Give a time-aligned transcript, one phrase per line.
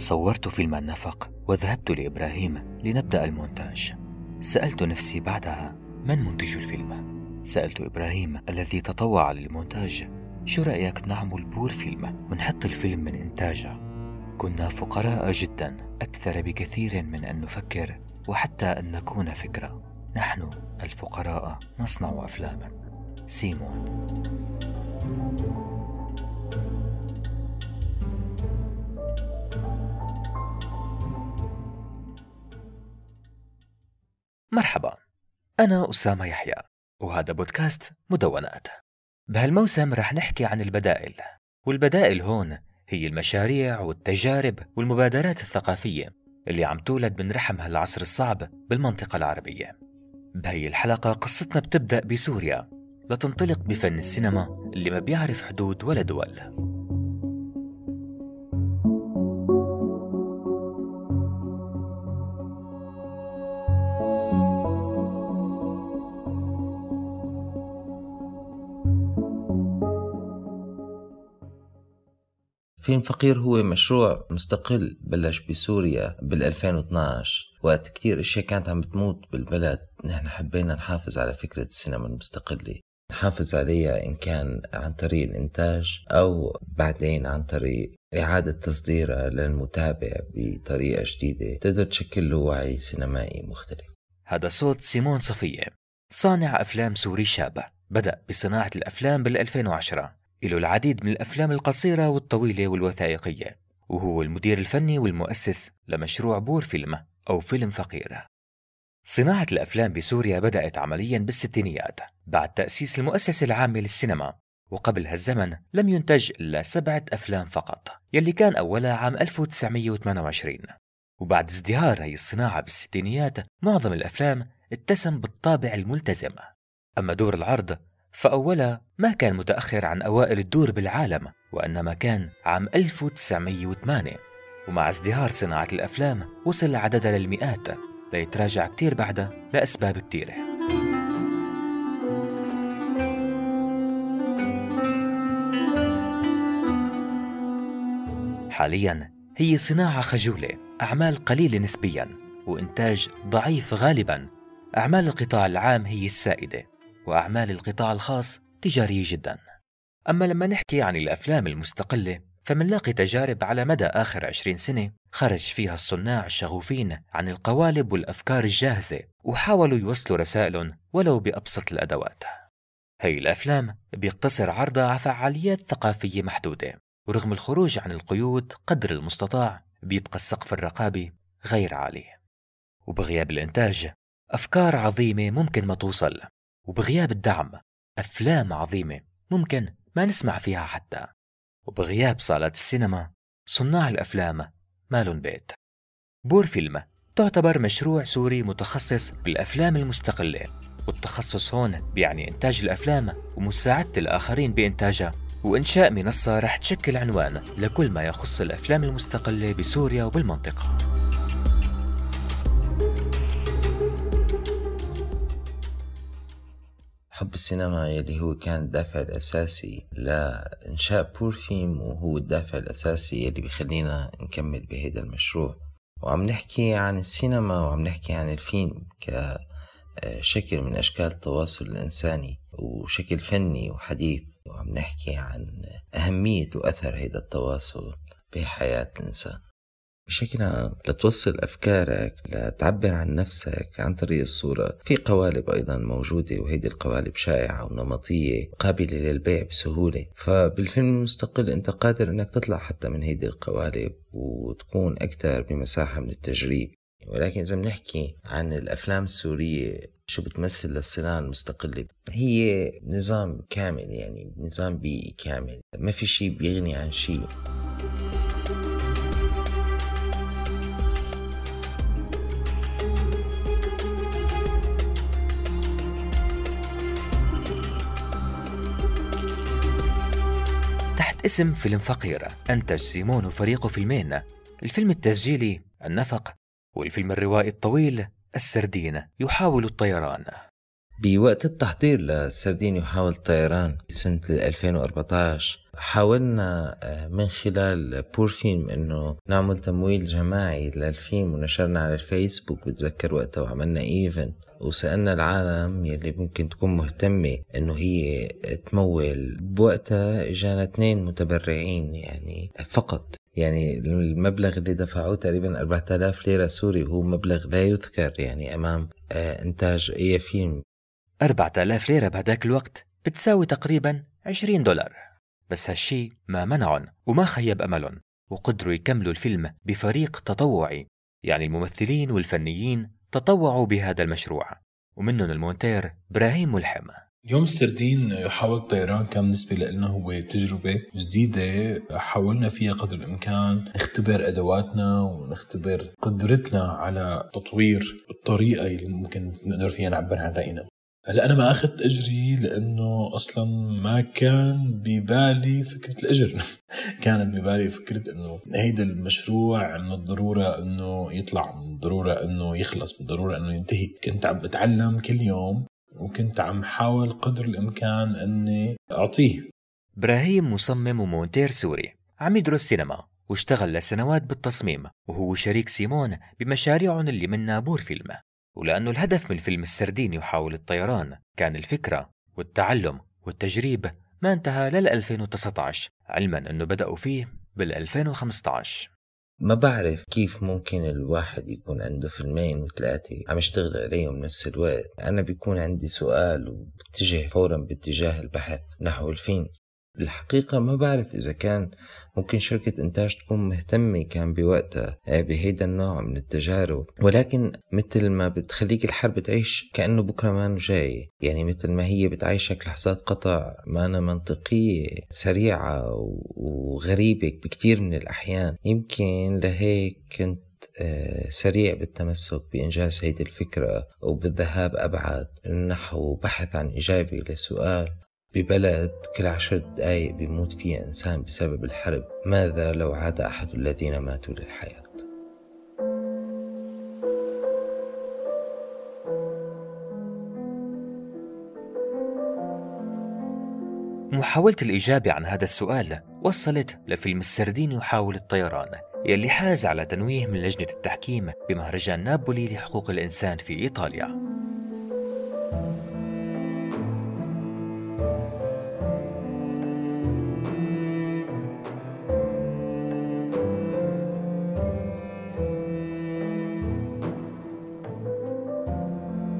[0.00, 3.94] صورت فيلم النفق وذهبت لإبراهيم لنبدأ المونتاج.
[4.40, 10.08] سألت نفسي بعدها من منتج الفيلم؟ سألت إبراهيم الذي تطوع للمونتاج.
[10.44, 13.76] شو رأيك نعمل Poor Film ونحط الفيلم من إنتاجه
[14.38, 19.82] كنا فقراء جدا أكثر بكثير من أن نفكر وحتى أن نكون فكرة.
[20.16, 20.50] نحن
[20.82, 22.70] الفقراء نصنع أفلاما.
[23.26, 24.06] سيمون.
[34.52, 34.96] مرحبا.
[35.60, 36.54] أنا أسامة يحيى
[37.00, 38.66] وهذا بودكاست مدونات.
[39.28, 41.14] بهالموسم رح نحكي عن البدائل
[41.66, 46.14] والبدائل هون هي المشاريع والتجارب والمبادرات الثقافية
[46.48, 49.78] اللي عم تولد من رحم هالعصر الصعب بالمنطقة العربية.
[50.34, 52.70] بهي الحلقة قصتنا بتبدأ بسوريا
[53.10, 56.40] لتنطلق بفن السينما اللي ما بيعرف حدود ولا دول.
[73.00, 79.32] فيلم فقير هو مشروع مستقل بلش بسوريا بال 2012 وقت كتير أشياء كانت عم بتموت
[79.32, 79.78] بالبلد.
[80.04, 82.80] نحن حبينا نحافظ على فكرة السينما المستقلة.
[83.12, 91.02] نحافظ عليها إن كان عن طريق الإنتاج أو بعدين عن طريق إعادة تصديرها للمتابع بطريقة
[91.06, 93.86] جديدة تقدر تشكل له وعي سينمائي مختلف.
[94.24, 95.66] هذا صوت سيمون صفية
[96.12, 102.68] صانع أفلام سوري شاب بدأ بصناعة الأفلام بال 2010 له العديد من الأفلام القصيرة والطويلة
[102.68, 108.18] والوثائقية وهو المدير الفني والمؤسس لمشروع بور فيلم أو فيلم فقير
[109.04, 114.34] صناعة الأفلام بسوريا بدأت عمليا بالستينيات بعد تأسيس المؤسسة العامة للسينما
[114.70, 120.58] وقبل هالزمن لم ينتج إلا سبعة أفلام فقط يلي كان أولها عام 1928
[121.18, 126.32] وبعد ازدهار هي الصناعة بالستينيات معظم الأفلام اتسم بالطابع الملتزم.
[126.98, 127.78] أما دور العرض
[128.12, 134.16] فأولها ما كان متأخر عن أوائل الدور بالعالم وإنما كان عام 1908
[134.68, 137.68] ومع ازدهار صناعة الأفلام وصل عددها للمئات.
[138.12, 140.34] ليتراجع كتير بعدها لأسباب كتيرة.
[148.50, 150.48] حاليا هي صناعة خجولة
[150.82, 152.08] أعمال قليلة نسبيا
[152.46, 154.28] وإنتاج ضعيف غالبا.
[154.76, 156.79] أعمال القطاع العام هي السائدة.
[157.10, 159.38] وأعمال القطاع الخاص تجارية جدا.
[160.08, 165.74] أما لما نحكي عن الأفلام المستقلة فمنلاقي تجارب على مدى آخر عشرين سنة خرج فيها
[165.74, 172.24] الصناع الشغوفين عن القوالب والأفكار الجاهزة وحاولوا يوصلوا رسائل ولو بأبسط الأدوات.
[173.00, 180.14] هي الأفلام بيقتصر عرضها على فعاليات ثقافية محدودة ورغم الخروج عن القيود قدر المستطاع بيبقى
[180.14, 181.12] السقف الرقابي
[181.46, 182.04] غير عالي.
[182.86, 183.90] وبغياب الإنتاج
[184.30, 186.20] أفكار عظيمة ممكن ما توصل.
[186.70, 187.52] وبغياب الدعم
[187.98, 189.00] أفلام عظيمة
[189.30, 191.06] ممكن ما نسمع فيها حتى.
[191.66, 193.10] وبغياب صالات السينما
[193.46, 194.52] صناع الأفلام
[194.90, 195.52] مالن بيت.
[196.24, 196.82] Poor Film
[197.16, 200.46] تعتبر مشروع سوري متخصص بالأفلام المستقلة
[200.86, 205.12] والتخصص هون بيعني إنتاج الأفلام ومساعدة الآخرين بإنتاجها
[205.44, 210.78] وإنشاء منصة رح تشكل عنوان لكل ما يخص الأفلام المستقلة بسوريا وبالمنطقة.
[217.20, 224.12] حب السينما يلي هو كان الدافع الأساسي لإنشاء بور فيلم وهو الدافع الأساسي يلي بيخلينا
[224.20, 225.56] نكمل بهذا المشروع.
[226.02, 233.70] وعم نحكي عن السينما وعم نحكي عن الفيلم كشكل من أشكال التواصل الإنساني وشكل فني
[233.70, 234.22] وحديث.
[234.46, 235.46] وعم نحكي عن
[235.94, 237.94] أهمية وأثر هذا التواصل
[238.34, 239.38] بحياة الإنسان.
[240.10, 244.78] بشكل عام لتوصل أفكارك لتعبر عن نفسك عن طريق الصورة.
[244.84, 250.06] في قوالب أيضا موجودة وهيدي القوالب شائعة ونمطية قابلة للبيع بسهولة.
[250.14, 256.70] فبالفيلم المستقل أنت قادر أنك تطلع حتى من هيدي القوالب وتكون أكثر بمساحة من التجريب.
[257.06, 264.78] ولكن إذا بنحكي عن الأفلام السورية شو بتمثل للصناعة المستقلة؟ هي نظام كامل يعني نظام
[264.78, 265.60] بيئي كامل.
[265.78, 267.26] ما في شيء بيغني عن شيء
[281.24, 284.20] اسم فيلم فقيرة أنتج سيمون وفريقه فيلمين.
[284.62, 286.34] الفيلم التسجيلي النفق
[286.76, 288.06] والفيلم الروائي الطويل
[288.36, 290.24] السردين يحاول الطيران.
[291.02, 299.58] بوقت التحضير لسردين يحاول الطيران سنة 2014 حاولنا آه، من خلال Poor Film إنه نعمل
[299.58, 306.76] تمويل جماعي للفيلم ونشرنا على الفيسبوك بتذكر وقتها وعملنا event وسألنا العالم يلي ممكن تكون
[306.76, 308.28] مهتمة إنه هي
[308.70, 309.36] تمول.
[309.40, 313.16] بوقتها اجانا اثنين متبرعين يعني فقط.
[313.36, 319.42] يعني المبلغ اللي دفعوه تقريبا 4000 ليرة سوري وهو مبلغ لا يذكر يعني أمام آه،
[319.42, 320.62] إنتاج أي فيلم
[321.22, 324.92] 4000 ليرة بهداك الوقت بتساوي تقريبا 20 دولار.
[325.50, 328.00] بس هالشي ما منعهم وما خيب أملهم
[328.30, 330.86] وقدروا يكملوا الفيلم بفريق تطوعي.
[331.24, 334.50] يعني الممثلين والفنيين تطوعوا بهذا المشروع.
[334.96, 336.86] ومنهم المونتير إبراهيم ملحم.
[337.24, 341.82] يوم السردين يحاول الطيران كان بالنسبة لنا هو تجربة جديدة.
[341.98, 349.88] حاولنا فيها قدر الإمكان نختبر أدواتنا ونختبر قدرتنا على تطوير الطريقة اللي ممكن نقدر فيها
[349.90, 350.68] نعبر عن رأينا.
[351.04, 353.44] هلا أنا ما أخذت إجري لأنه أصلا
[353.82, 356.42] ما كان ببالي فكرة الإجر.
[357.02, 363.00] كانت ببالي فكرة إنه هيدا المشروع من الضرورة إنه يطلع من الضرورة إنه يخلص من
[363.00, 363.86] الضرورة إنه ينتهي.
[364.04, 365.66] كنت عم بتعلم كل يوم
[365.96, 369.50] وكنت عم حاول قدر الإمكان إني أعطيه.
[369.98, 371.94] إبراهيم مصمم ومونتير سوري.
[372.20, 378.08] عم يدرس سينما واشتغل لسنوات بالتصميم وهو شريك سيمون بمشاريعهم اللي منها Poor Film.
[378.60, 383.90] ولأنه الهدف من فيلم السردين يحاول الطيران كان الفكرة والتعلم والتجريب
[384.22, 388.90] ما انتهى لل 2019 علما أنه بدأوا فيه بال 2015
[389.40, 394.84] ما بعرف كيف ممكن الواحد يكون عنده فيلمين وثلاثة عم يشتغل عليهم نفس الوقت.
[395.00, 398.60] أنا بيكون عندي سؤال وبتجه فورا باتجاه البحث.
[398.80, 399.46] نحو الفيلم.
[400.00, 401.70] الحقيقة ما بعرف إذا كان
[402.16, 406.86] ممكن شركة إنتاج تكون مهتمة كان بوقتها آه، بهيدا النوع من التجارب.
[407.02, 411.10] ولكن مثل ما بتخليك الحرب تعيش كأنه بكرة ما جاي.
[411.20, 415.84] يعني مثل ما هي بتعيشك لحظات قطع ما أنا منطقية سريعة
[416.36, 418.56] وغريبة بكتير من الأحيان.
[418.64, 420.40] يمكن لهيك كنت
[420.80, 425.26] آه، سريع بالتمسك بإنجاز هيدي الفكرة وبالذهاب أبعد
[425.68, 427.88] نحو بحث عن إجابة لسؤال.
[428.34, 432.04] ببلد كل عشر دقايق بيموت فيها إنسان بسبب الحرب.
[432.26, 434.82] ماذا لو عاد أحد الذين ماتوا للحياة؟
[444.12, 448.68] محاولة الإجابة عن هذا السؤال وصلت لفيلم السردين يحاول الطيران
[449.06, 454.30] يلي حاز على تنويه من لجنة التحكيم بمهرجان نابولي لحقوق الإنسان في إيطاليا.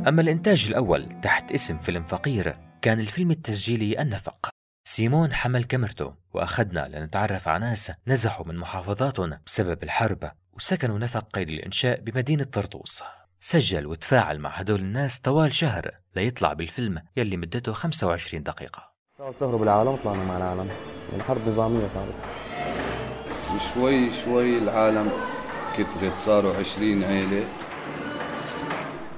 [0.08, 4.49] أما الإنتاج الأول تحت اسم فيلم فقير كان الفيلم التسجيلي النفق.
[4.85, 11.49] سيمون حمل كاميرته وأخذنا لنتعرف على ناس نزحوا من محافظاتهم بسبب الحرب وسكنوا نفق قيد
[11.49, 13.02] الإنشاء بمدينة طرطوس.
[13.41, 18.93] سجل وتفاعل مع هدول الناس طوال شهر ليطلع بالفيلم يلي مدته 25 دقيقة.
[19.19, 20.70] صارت تهرب العالم طلعنا مع العالم.
[21.17, 22.29] الحرب نظامية صارت.
[23.75, 25.11] شوي شوي العالم
[25.75, 27.44] كترت صاروا 20 عيلة.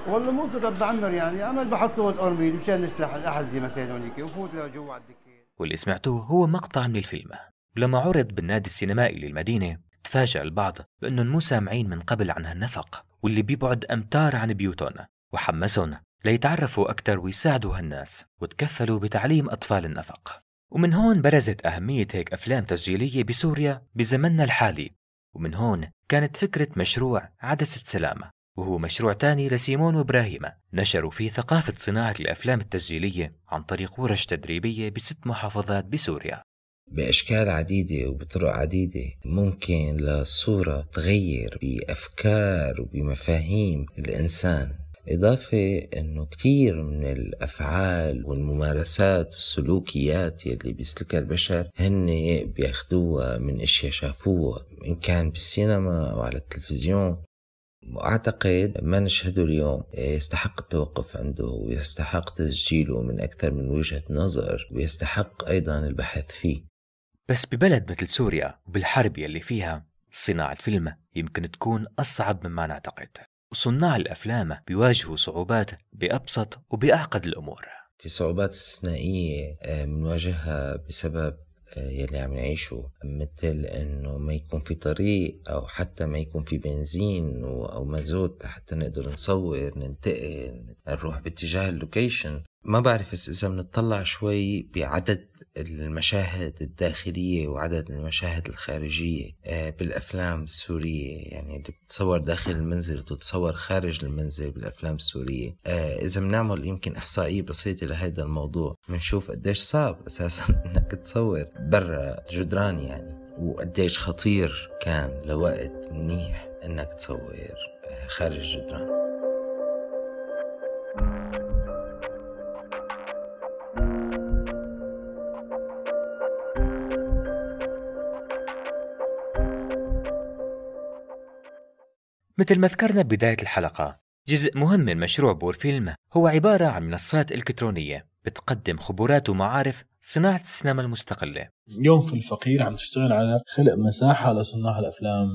[0.09, 1.51] والله مو صدق بعمر يعني.
[1.51, 6.23] أنا بحط صوت ارميل مشان نشلح الاحزه مثلا هونيك وفوت لجوا على الدكه واللي سمعتوه
[6.23, 7.31] هو مقطع من الفيلم.
[7.77, 13.43] ولما عرض بالنادي السينمائي للمدينة تفاجأ البعض بأنهم مو سامعين من قبل عن هالنفق واللي
[13.43, 14.95] بيبعد أمتار عن بيوتهم
[15.33, 20.43] وحمسهم ليتعرفوا أكثر ويساعدوا هالناس وتكفلوا بتعليم أطفال النفق.
[20.71, 24.91] ومن هون برزت أهمية هيك أفلام تسجيلية بسوريا بزمننا الحالي.
[25.35, 28.31] ومن هون كانت فكرة مشروع عدسة سلامة.
[28.57, 30.43] وهو مشروع تاني لسيمون وإبراهيم
[30.73, 36.43] نشروا فيه ثقافة صناعة الأفلام التسجيلية عن طريق ورش تدريبية بست محافظات بسوريا.
[36.91, 44.73] بأشكال عديدة وبطرق عديدة ممكن للصورة تغير بأفكار وبمفاهيم الإنسان.
[45.09, 52.07] إضافة أنه كتير من الأفعال والممارسات والسلوكيات يلي بيسلكها البشر هن
[52.57, 57.17] بياخدوها من أشياء شافوها إن كان بالسينما أو على التلفزيون.
[57.91, 65.49] وأعتقد ما نشهده اليوم يستحق التوقف عنده ويستحق تسجيله من أكثر من وجهة نظر ويستحق
[65.49, 66.65] أيضا البحث فيه.
[67.29, 73.09] بس ببلد مثل سوريا وبالحرب يلي فيها صناعة فيلم يمكن تكون أصعب مما نعتقد.
[73.53, 77.67] وصناع الأفلام بيواجهوا صعوبات بأبسط وبأعقد الأمور.
[77.99, 84.75] في صعوبات استثنائية بنواجهها آه، بسبب آه، يلي عم نعيشه مثل إنه ما يكون في
[84.75, 91.69] طريق أو حتى ما يكون في بنزين أو مازوت حتى نقدر نصور ننتقل نروح باتجاه
[91.69, 92.43] اللوكيشن.
[92.65, 101.33] ما بعرف إذا بنطلع شوي بعدد المشاهد الداخلية وعدد المشاهد الخارجية آه، بالأفلام السورية.
[101.33, 105.57] يعني اللي بتتصور داخل المنزل وتتصور خارج المنزل بالأفلام السورية.
[105.67, 112.17] آه، إذا بنعمل يمكن إحصائية بسيطة لهذا الموضوع بنشوف قديش صعب أساسا إنك تصور برا
[112.33, 117.35] جدران يعني وقديش خطير كان لوقت منيح إنك تصور
[117.91, 119.02] آه، خارج الجدران.
[132.43, 138.07] مثل ما ذكرنا ببداية الحلقة جزء مهم من مشروع بورفيلم هو عبارة عن منصات إلكترونية
[138.25, 144.79] بتقدم خبرات ومعارف صناعة السينما المستقلة اليوم في الفقير عم تشتغل على خلق مساحة لصناع
[144.79, 145.27] الأفلام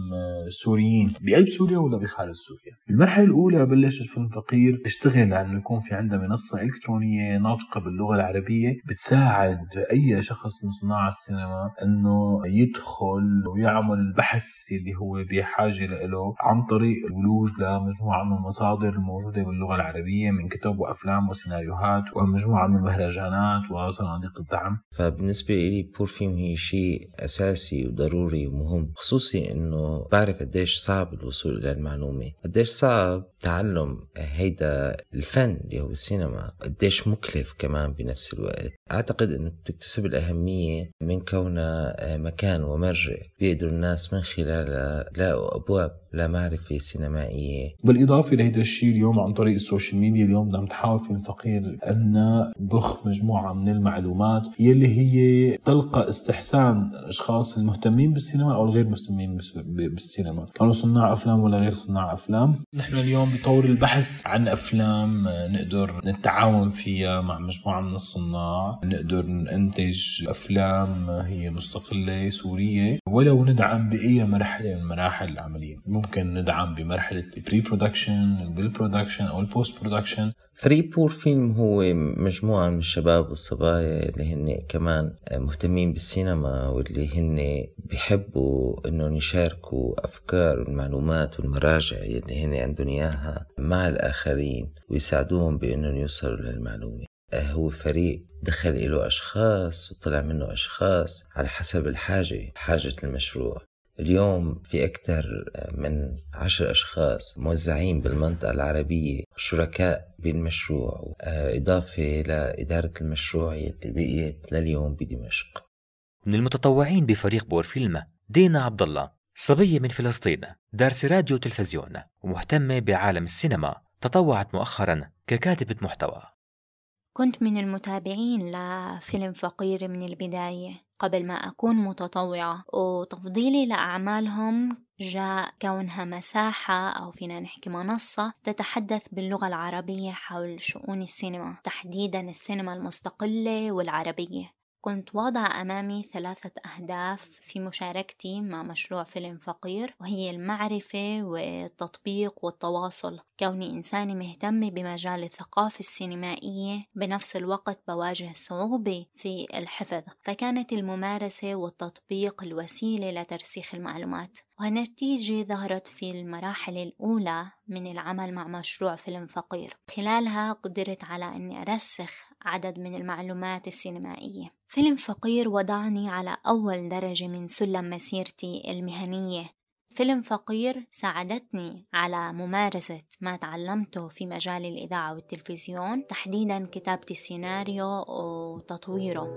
[0.48, 2.74] السوريين بقلب سوريا ولا بخارج سوريا.
[2.90, 8.16] المرحلة الأولى بلشت فيلم فقير تشتغل على إنه يكون في عندها منصة إلكترونية ناطقة باللغة
[8.16, 9.58] العربية بتساعد
[9.92, 16.98] أي شخص من صناع السينما إنه يدخل ويعمل البحث اللي هو بحاجة له عن طريق
[17.06, 24.40] الولوج لمجموعه من المصادر الموجوده باللغة العربية من كتب وأفلام وسيناريوهات ومجموعة من المهرجانات وصناديق
[24.40, 24.57] الدعم.
[24.92, 31.58] فبالنسبة لي بور فيلم هي شيء أساسي وضروري ومهم خصوصي أنه بعرف قديش صعب الوصول
[31.58, 32.32] إلى المعلومة.
[32.46, 38.74] قديش صعب تعلم هيدا الفن اللي هو السينما قديش مكلف كمان بنفس الوقت.
[38.92, 46.78] أعتقد أنه بتكتسب الأهمية من كونها مكان ومرجع بيقدروا الناس من خلالها لاقوا أبواب لمعرفة
[46.78, 52.46] سينمائية بالإضافة لهذا الشيء اليوم عن طريق ال social media اليوم عم نحاول كفريق أن
[52.62, 60.46] نضخ مجموعة من المعلومات يلي هي تلقى استحسان الأشخاص المهتمين بالسينما أو الغير مهتمين بالسينما.
[60.56, 66.70] كانوا صناع أفلام ولا غير صناع أفلام؟ نحن اليوم بطور البحث عن أفلام نقدر نتعاون
[66.70, 74.76] فيها مع مجموعة من الصناع نقدر ننتج أفلام هي مستقلة سورية ولو ندعم بأي مرحلة
[74.76, 75.76] من مراحل العملية.
[75.98, 82.70] ممكن ندعم بمرحلة ال pre-production بال production أو ال post-production فريق Poor Film هو مجموعة
[82.70, 91.39] من الشباب والصبايا اللي هن كمان مهتمين بالسينما واللي هن بيحبوا إنهم يشاركوا أفكار والمعلومات
[91.39, 97.06] والمراجع اللي هن عندهم إياها مع الآخرين ويساعدوهم بإنهم يوصلوا للمعلومة.
[97.34, 103.58] هو فريق دخل له أشخاص وطلع منه أشخاص على حسب الحاجة حاجة المشروع.
[104.00, 105.25] اليوم في أكثر
[105.72, 115.63] من عشر أشخاص موزعين بالمنطقة العربية شركاء بالمشروع إضافة لإدارة المشروع اللي بقيت لليوم بدمشق.
[116.25, 120.42] من المتطوعين بفريق بورفيلم دينا عبد الله صبية من فلسطين
[120.74, 126.22] دارسة راديو وتلفزيون ومهتمة بعالم السينما تطوعت مؤخرا ككاتبة محتوى.
[127.13, 130.87] كنت من المتابعين لفيلم فقير من البداية.
[131.00, 132.63] قبل ما أكون متطوعة.
[132.74, 141.58] وتفضيلي لأعمالهم جاء كونها مساحة أو فينا نحكي منصة تتحدث باللغة العربية حول شؤون السينما
[141.63, 144.57] تحديدا السينما المستقلة والعربية.
[144.88, 153.20] كنت واضعة أمامي ثلاثة أهداف في مشاركتي مع مشروع فيلم فقير وهي المعرفة والتطبيق والتواصل.
[153.39, 160.03] كوني إنسانة مهتمة بمجال الثقافة السينمائية بنفس الوقت بواجه صعوبة في الحفظ.
[160.24, 164.38] فكانت الممارسة والتطبيق الوسيلة لترسيخ المعلومات.
[164.60, 169.78] وهالنتيجة ظهرت في المراحل الأولى من العمل مع مشروع فيلم فقير.
[169.96, 174.54] خلالها قدرت على أني أرسخ عدد من المعلومات السينمائية.
[174.68, 179.50] فيلم فقير وضعني على أول درجة من سلم مسيرتي المهنية.
[179.90, 189.28] فيلم فقير ساعدتني على ممارسة ما تعلمته في مجال الإذاعة والتلفزيون تحديدا كتابة السيناريو وتطويره.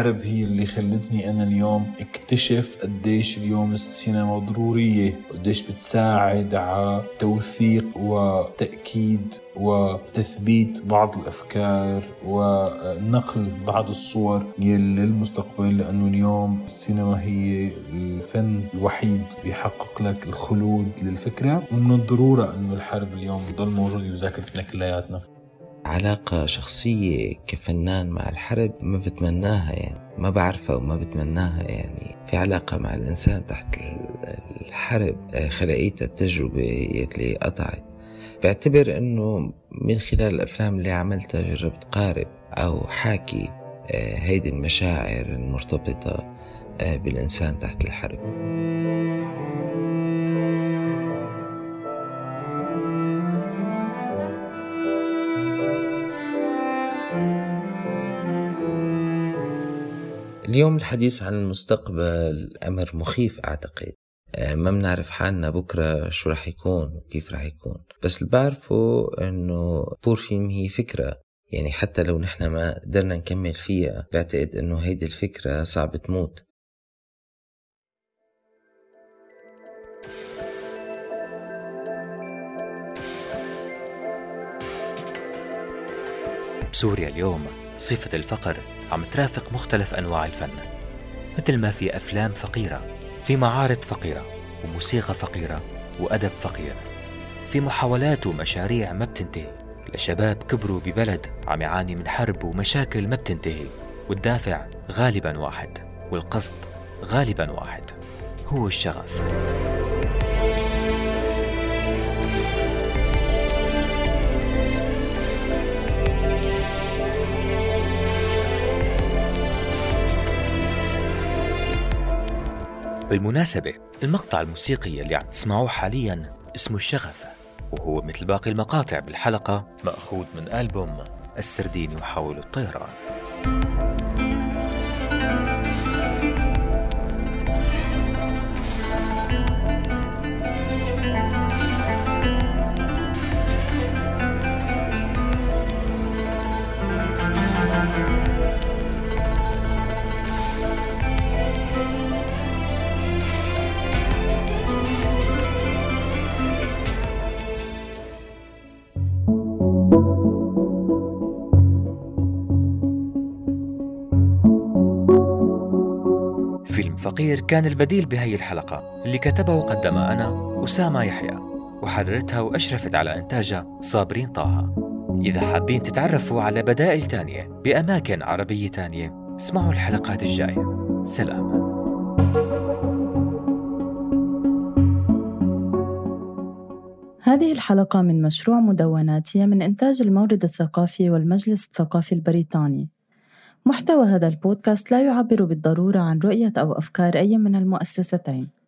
[0.00, 7.84] الحرب هي اللي خلتني أنا اليوم اكتشف قديش اليوم السينما ضرورية وقديش بتساعد على توثيق
[7.96, 20.02] وتأكيد وتثبيت بعض الأفكار ونقل بعض الصور للمستقبل لأنه اليوم السينما هي الفن الوحيد بيحقق
[20.02, 25.39] لك الخلود للفكرة ومن الضرورة أنه الحرب اليوم تضل موجودة بذاكرتنا كلياتنا.
[25.90, 32.16] علاقة شخصية كفنان مع الحرب ما بتمناها يعني ما بعرفها وما بتمناها يعني.
[32.26, 33.76] في علاقة مع الإنسان تحت
[34.66, 37.84] الحرب آه، خلقيتها التجربة يلي قطعت.
[38.44, 43.48] بعتبر إنه من خلال الأفلام اللي عملتها جربت قارب أو حاكي
[43.90, 46.34] آه، هيدي المشاعر المرتبطة
[46.80, 48.18] آه، بالإنسان تحت الحرب.
[60.50, 63.92] اليوم الحديث عن المستقبل أمر مخيف أعتقد.
[64.34, 67.84] آه، ما بنعرف حالنا بكرة شو رح يكون وكيف رح يكون.
[68.02, 71.16] بس اللي بعرفه إنه بورفيم هي فكرة.
[71.52, 76.44] يعني حتى لو نحن ما قدرنا نكمل فيها بعتقد إنه هيدي الفكرة صعب تموت.
[86.72, 88.79] بسوريا اليوم صفة الفقر.
[88.92, 90.50] عم ترافق مختلف أنواع الفن
[91.38, 92.82] مثل ما في أفلام فقيرة
[93.24, 94.26] في معارض فقيرة
[94.64, 95.60] وموسيقى فقيرة
[96.00, 96.74] وأدب فقير
[97.50, 99.60] في محاولات ومشاريع ما بتنتهي.
[99.94, 103.64] لشباب كبروا ببلد عم يعاني من حرب ومشاكل ما بتنتهي
[104.08, 105.78] والدافع غالبا واحد
[106.10, 106.54] والقصد
[107.04, 107.82] غالبا واحد
[108.46, 109.22] هو الشغف.
[123.10, 127.24] بالمناسبة المقطع الموسيقي اللي عم تسمعوه حاليا اسمه الشغف
[127.72, 131.04] وهو مثل باقي المقاطع بالحلقة مأخوذ من ألبوم
[131.38, 132.88] السردين يحاول الطيران.
[166.82, 169.02] فيلم فقير كان البديل بهي الحلقة.
[169.04, 171.38] اللي كتبها وقدمها أنا أسامة يحيى
[171.82, 174.74] وحررتها وأشرفت على إنتاجها صابرين طه.
[175.24, 180.64] إذا حابين تتعرفوا على بدائل تانية بأماكن عربية تانية اسمعوا الحلقات الجاية.
[181.04, 181.60] سلام.
[187.22, 192.88] هذه الحلقة من مشروع مدونات هي من إنتاج المورد الثقافي والمجلس الثقافي البريطاني.
[193.66, 198.59] محتوى هذا البودكاست لا يعبر بالضرورة عن رؤية أو أفكار أي من المؤسستين.